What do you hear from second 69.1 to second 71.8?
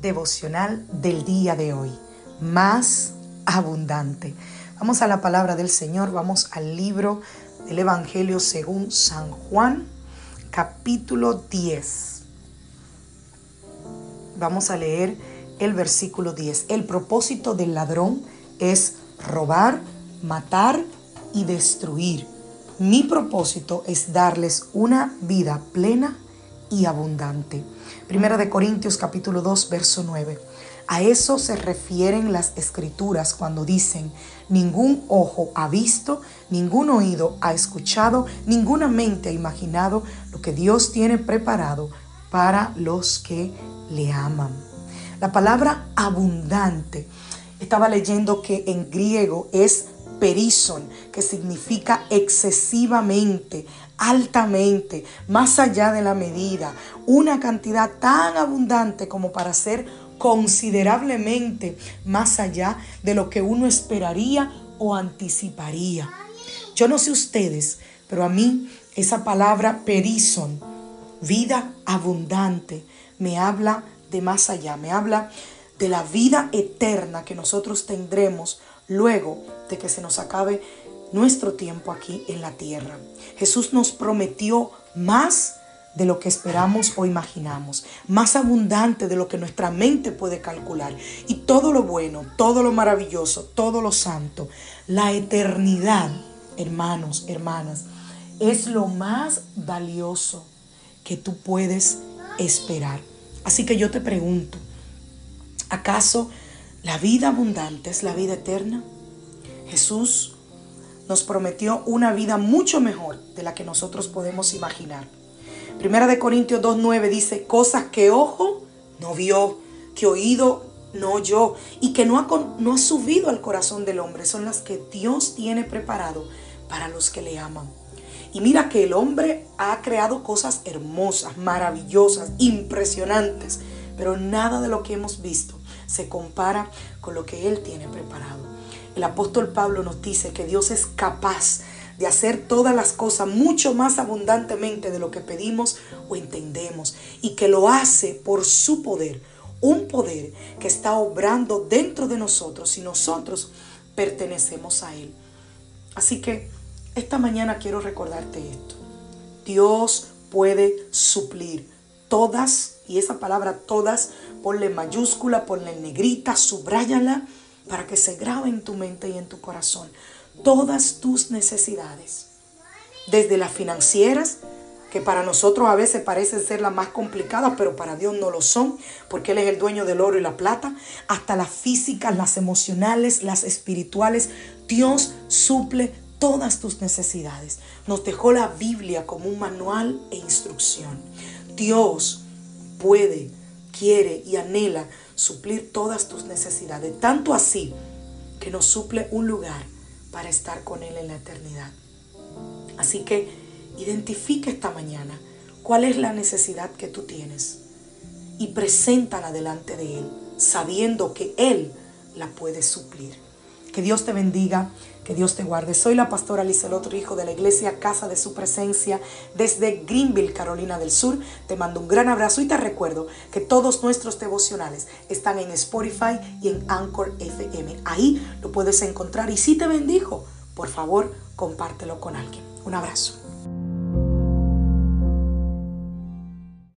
palabra perison, vida